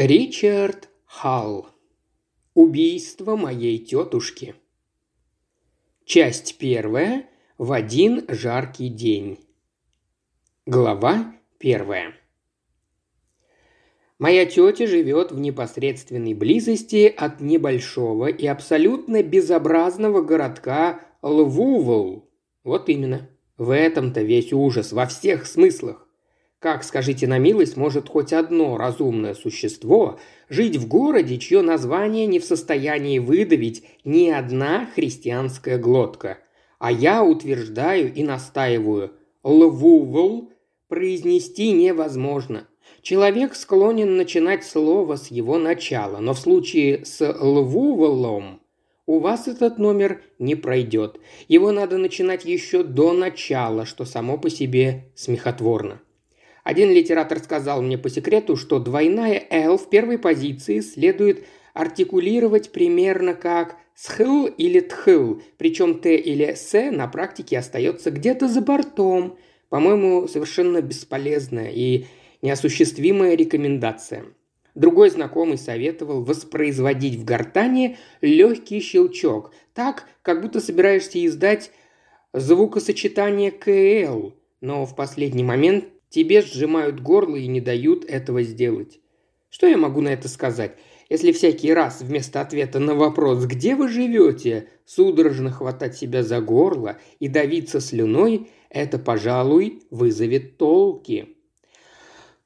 [0.00, 1.66] Ричард Халл.
[2.54, 4.54] Убийство моей тетушки.
[6.04, 7.28] Часть первая.
[7.58, 9.40] В один жаркий день.
[10.66, 12.14] Глава первая.
[14.20, 22.30] Моя тетя живет в непосредственной близости от небольшого и абсолютно безобразного городка Лвувл.
[22.62, 23.28] Вот именно.
[23.56, 26.07] В этом-то весь ужас, во всех смыслах.
[26.60, 30.18] Как, скажите на милость, может хоть одно разумное существо
[30.48, 36.38] жить в городе, чье название не в состоянии выдавить ни одна христианская глотка?
[36.80, 39.12] А я утверждаю и настаиваю,
[39.44, 40.50] «лвувл»
[40.88, 42.66] произнести невозможно.
[43.02, 48.60] Человек склонен начинать слово с его начала, но в случае с «лвувлом»
[49.06, 51.20] у вас этот номер не пройдет.
[51.46, 56.00] Его надо начинать еще до начала, что само по себе смехотворно.
[56.68, 63.32] Один литератор сказал мне по секрету, что двойная «л» в первой позиции следует артикулировать примерно
[63.32, 69.38] как «схыл» или «тхыл», причем «т» или «с» на практике остается где-то за бортом.
[69.70, 72.04] По-моему, совершенно бесполезная и
[72.42, 74.26] неосуществимая рекомендация.
[74.74, 81.70] Другой знакомый советовал воспроизводить в гортане легкий щелчок, так, как будто собираешься издать
[82.34, 89.00] звукосочетание КЛ, но в последний момент Тебе сжимают горло и не дают этого сделать.
[89.50, 90.76] Что я могу на это сказать?
[91.08, 96.98] Если всякий раз вместо ответа на вопрос «Где вы живете?» судорожно хватать себя за горло
[97.18, 101.34] и давиться слюной, это, пожалуй, вызовет толки.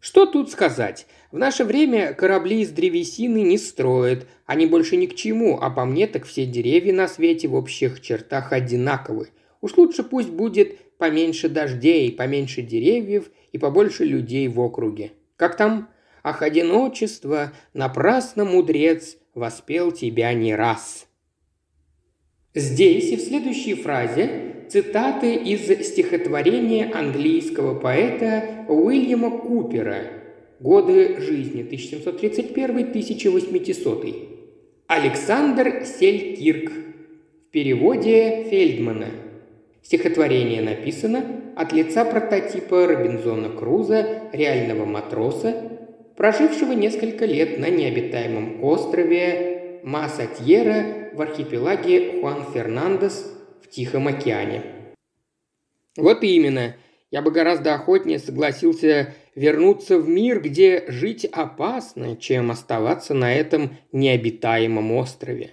[0.00, 1.06] Что тут сказать?
[1.30, 5.84] В наше время корабли из древесины не строят, они больше ни к чему, а по
[5.84, 9.28] мне так все деревья на свете в общих чертах одинаковы.
[9.60, 15.12] Уж лучше пусть будет поменьше дождей, поменьше деревьев и побольше людей в округе.
[15.36, 15.90] Как там?
[16.22, 21.06] Ах, одиночество, напрасно мудрец воспел тебя не раз.
[22.54, 30.04] Здесь и в следующей фразе цитаты из стихотворения английского поэта Уильяма Купера
[30.60, 34.14] «Годы жизни 1731-1800».
[34.86, 39.08] Александр Селькирк в переводе Фельдмана.
[39.82, 41.24] Стихотворение написано
[41.56, 45.52] от лица прототипа Робинзона Круза, реального матроса,
[46.16, 53.39] прожившего несколько лет на необитаемом острове Масатьера в архипелаге Хуан Фернандес
[53.70, 54.62] Тихом океане.
[55.96, 56.76] Вот именно.
[57.12, 63.76] Я бы гораздо охотнее согласился вернуться в мир, где жить опасно, чем оставаться на этом
[63.92, 65.52] необитаемом острове.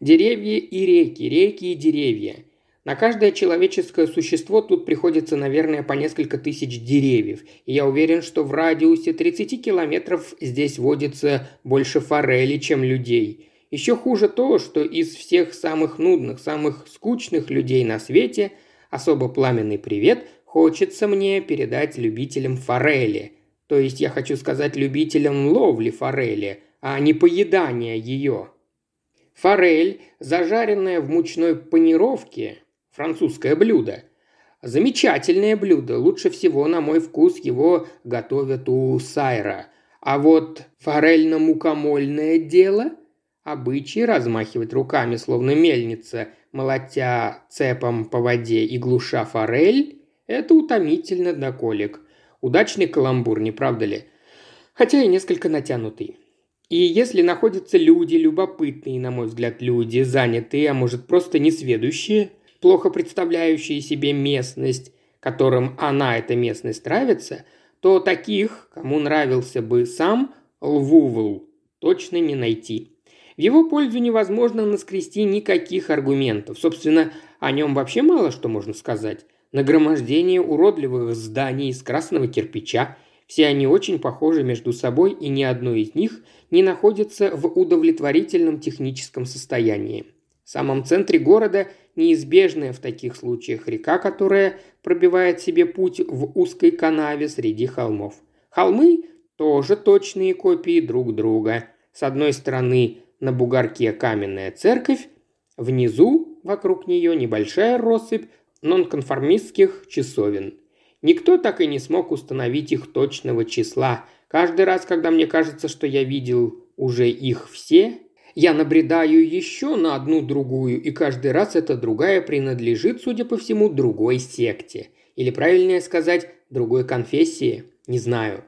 [0.00, 2.36] Деревья и реки, реки и деревья.
[2.84, 7.42] На каждое человеческое существо тут приходится, наверное, по несколько тысяч деревьев.
[7.64, 13.48] И я уверен, что в радиусе 30 километров здесь водится больше форели, чем людей.
[13.74, 18.52] Еще хуже то, что из всех самых нудных, самых скучных людей на свете
[18.88, 23.32] особо пламенный привет хочется мне передать любителям форели.
[23.66, 28.50] То есть я хочу сказать любителям ловли форели, а не поедания ее.
[29.34, 32.58] Форель, зажаренная в мучной панировке,
[32.92, 34.04] французское блюдо.
[34.62, 39.66] Замечательное блюдо, лучше всего, на мой вкус, его готовят у Сайра.
[40.00, 42.92] А вот форельно-мукомольное дело–
[43.44, 51.52] Обычай размахивать руками, словно мельница, молотя цепом по воде и глуша форель– это утомительно до
[51.52, 52.00] колик.
[52.40, 54.04] Удачный каламбур, не правда ли?
[54.72, 56.16] Хотя и несколько натянутый.
[56.70, 62.88] И если находятся люди, любопытные, на мой взгляд, люди, занятые, а может просто несведущие, плохо
[62.88, 67.44] представляющие себе местность, которым она, эта местность, нравится,
[67.80, 71.46] то таких, кому нравился бы сам Лвувл,
[71.80, 72.93] точно не найти.
[73.36, 76.58] В его пользу невозможно наскрести никаких аргументов.
[76.58, 79.26] Собственно, о нем вообще мало что можно сказать.
[79.50, 82.96] Нагромождение уродливых зданий из красного кирпича.
[83.26, 88.60] Все они очень похожи между собой, и ни одно из них не находится в удовлетворительном
[88.60, 90.06] техническом состоянии.
[90.44, 96.70] В самом центре города неизбежная в таких случаях река, которая пробивает себе путь в узкой
[96.70, 98.14] канаве среди холмов.
[98.50, 99.04] Холмы
[99.36, 101.64] тоже точные копии друг друга.
[101.92, 105.08] С одной стороны на бугорке каменная церковь,
[105.56, 108.26] внизу, вокруг нее, небольшая россыпь
[108.62, 110.54] нонконформистских часовен.
[111.02, 114.06] Никто так и не смог установить их точного числа.
[114.28, 117.98] Каждый раз, когда мне кажется, что я видел уже их все,
[118.34, 123.68] я набредаю еще на одну другую, и каждый раз эта другая принадлежит, судя по всему,
[123.68, 124.88] другой секте.
[125.14, 127.64] Или правильнее сказать, другой конфессии?
[127.86, 128.44] Не знаю.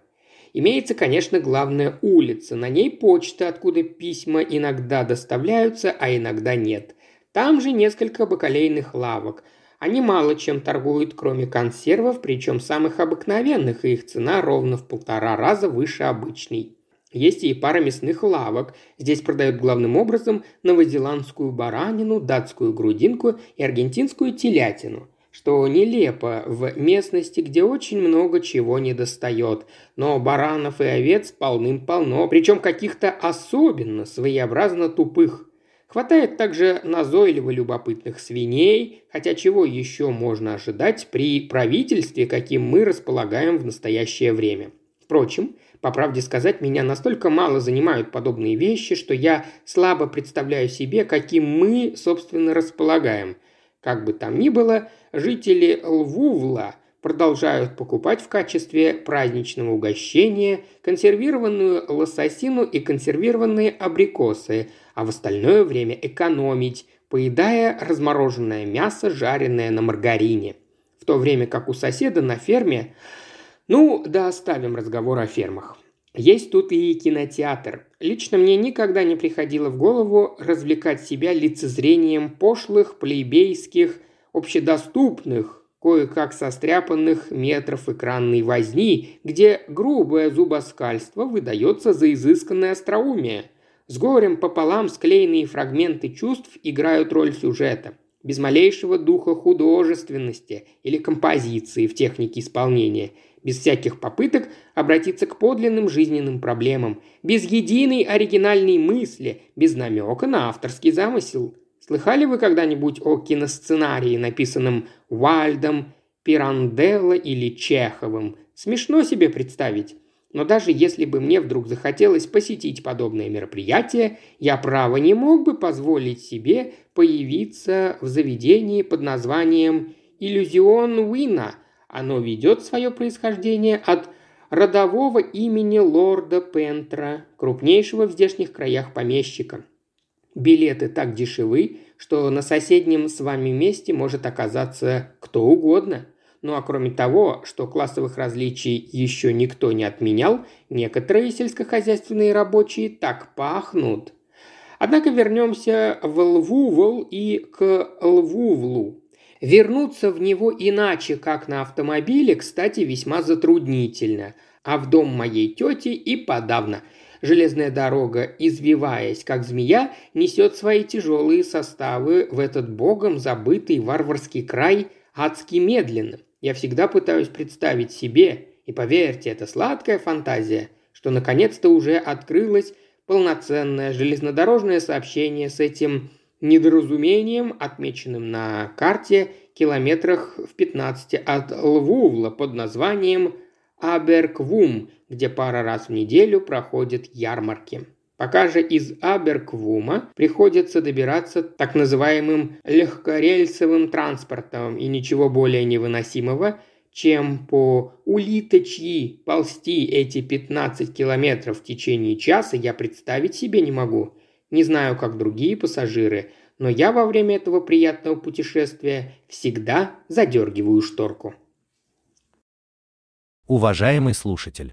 [0.58, 2.56] Имеется, конечно, главная улица.
[2.56, 6.94] На ней почта, откуда письма иногда доставляются, а иногда нет.
[7.32, 9.44] Там же несколько бакалейных лавок.
[9.78, 15.36] Они мало чем торгуют, кроме консервов, причем самых обыкновенных, и их цена ровно в полтора
[15.36, 16.78] раза выше обычной.
[17.12, 18.72] Есть и пара мясных лавок.
[18.96, 25.10] Здесь продают главным образом новозеландскую баранину, датскую грудинку и аргентинскую телятину–
[25.46, 29.64] что нелепо в местности, где очень много чего не достает.
[29.94, 35.48] Но баранов и овец полным-полно, причем каких-то особенно своеобразно тупых.
[35.86, 43.58] Хватает также назойливо любопытных свиней, хотя чего еще можно ожидать при правительстве, каким мы располагаем
[43.58, 44.72] в настоящее время.
[45.00, 51.04] Впрочем, по правде сказать, меня настолько мало занимают подобные вещи, что я слабо представляю себе,
[51.04, 53.36] каким мы, собственно, располагаем.
[53.80, 54.88] Как бы там ни было,
[55.18, 65.10] жители Лвувла продолжают покупать в качестве праздничного угощения консервированную лососину и консервированные абрикосы, а в
[65.10, 70.56] остальное время экономить, поедая размороженное мясо, жареное на маргарине.
[71.00, 72.94] В то время как у соседа на ферме...
[73.68, 75.76] Ну, да оставим разговор о фермах.
[76.16, 77.86] Есть тут и кинотеатр.
[78.00, 84.00] Лично мне никогда не приходило в голову развлекать себя лицезрением пошлых, плебейских,
[84.36, 93.50] общедоступных, кое-как состряпанных метров экранной возни, где грубое зубоскальство выдается за изысканное остроумие.
[93.86, 101.86] С горем пополам склеенные фрагменты чувств играют роль сюжета, без малейшего духа художественности или композиции
[101.86, 103.12] в технике исполнения,
[103.42, 110.48] без всяких попыток обратиться к подлинным жизненным проблемам, без единой оригинальной мысли, без намека на
[110.48, 111.54] авторский замысел–
[111.86, 118.36] Слыхали вы когда-нибудь о киносценарии, написанном Вальдом, Пиранделло или Чеховым?
[118.54, 119.94] Смешно себе представить.
[120.32, 125.56] Но даже если бы мне вдруг захотелось посетить подобное мероприятие, я право не мог бы
[125.56, 131.54] позволить себе появиться в заведении под названием «Иллюзион Уина».
[131.88, 134.10] Оно ведет свое происхождение от
[134.50, 139.64] родового имени лорда Пентра, крупнейшего в здешних краях помещика–
[140.36, 146.04] Билеты так дешевы, что на соседнем с вами месте может оказаться кто угодно.
[146.42, 153.34] Ну а кроме того, что классовых различий еще никто не отменял, некоторые сельскохозяйственные рабочие так
[153.34, 154.12] пахнут.
[154.78, 159.00] Однако вернемся в Лвувл и к Лвувлу.
[159.40, 164.34] Вернуться в него иначе, как на автомобиле, кстати, весьма затруднительно.
[164.64, 166.82] А в дом моей тети и подавно–
[167.22, 174.88] Железная дорога, извиваясь как змея, несет свои тяжелые составы в этот богом забытый варварский край
[175.14, 176.18] адски медленно.
[176.40, 182.74] Я всегда пытаюсь представить себе, и поверьте, это сладкая фантазия, что наконец-то уже открылось
[183.06, 192.54] полноценное железнодорожное сообщение с этим недоразумением, отмеченным на карте километрах в 15 от Лвувла под
[192.54, 193.34] названием
[193.78, 197.86] Аберквум, где пара раз в неделю проходят ярмарки.
[198.16, 206.60] Пока же из Аберквума приходится добираться так называемым легкорельсовым транспортом и ничего более невыносимого,
[206.92, 214.14] чем по улиточьи ползти эти 15 километров в течение часа, я представить себе не могу.
[214.50, 221.34] Не знаю, как другие пассажиры, но я во время этого приятного путешествия всегда задергиваю шторку.
[223.46, 224.72] Уважаемый слушатель,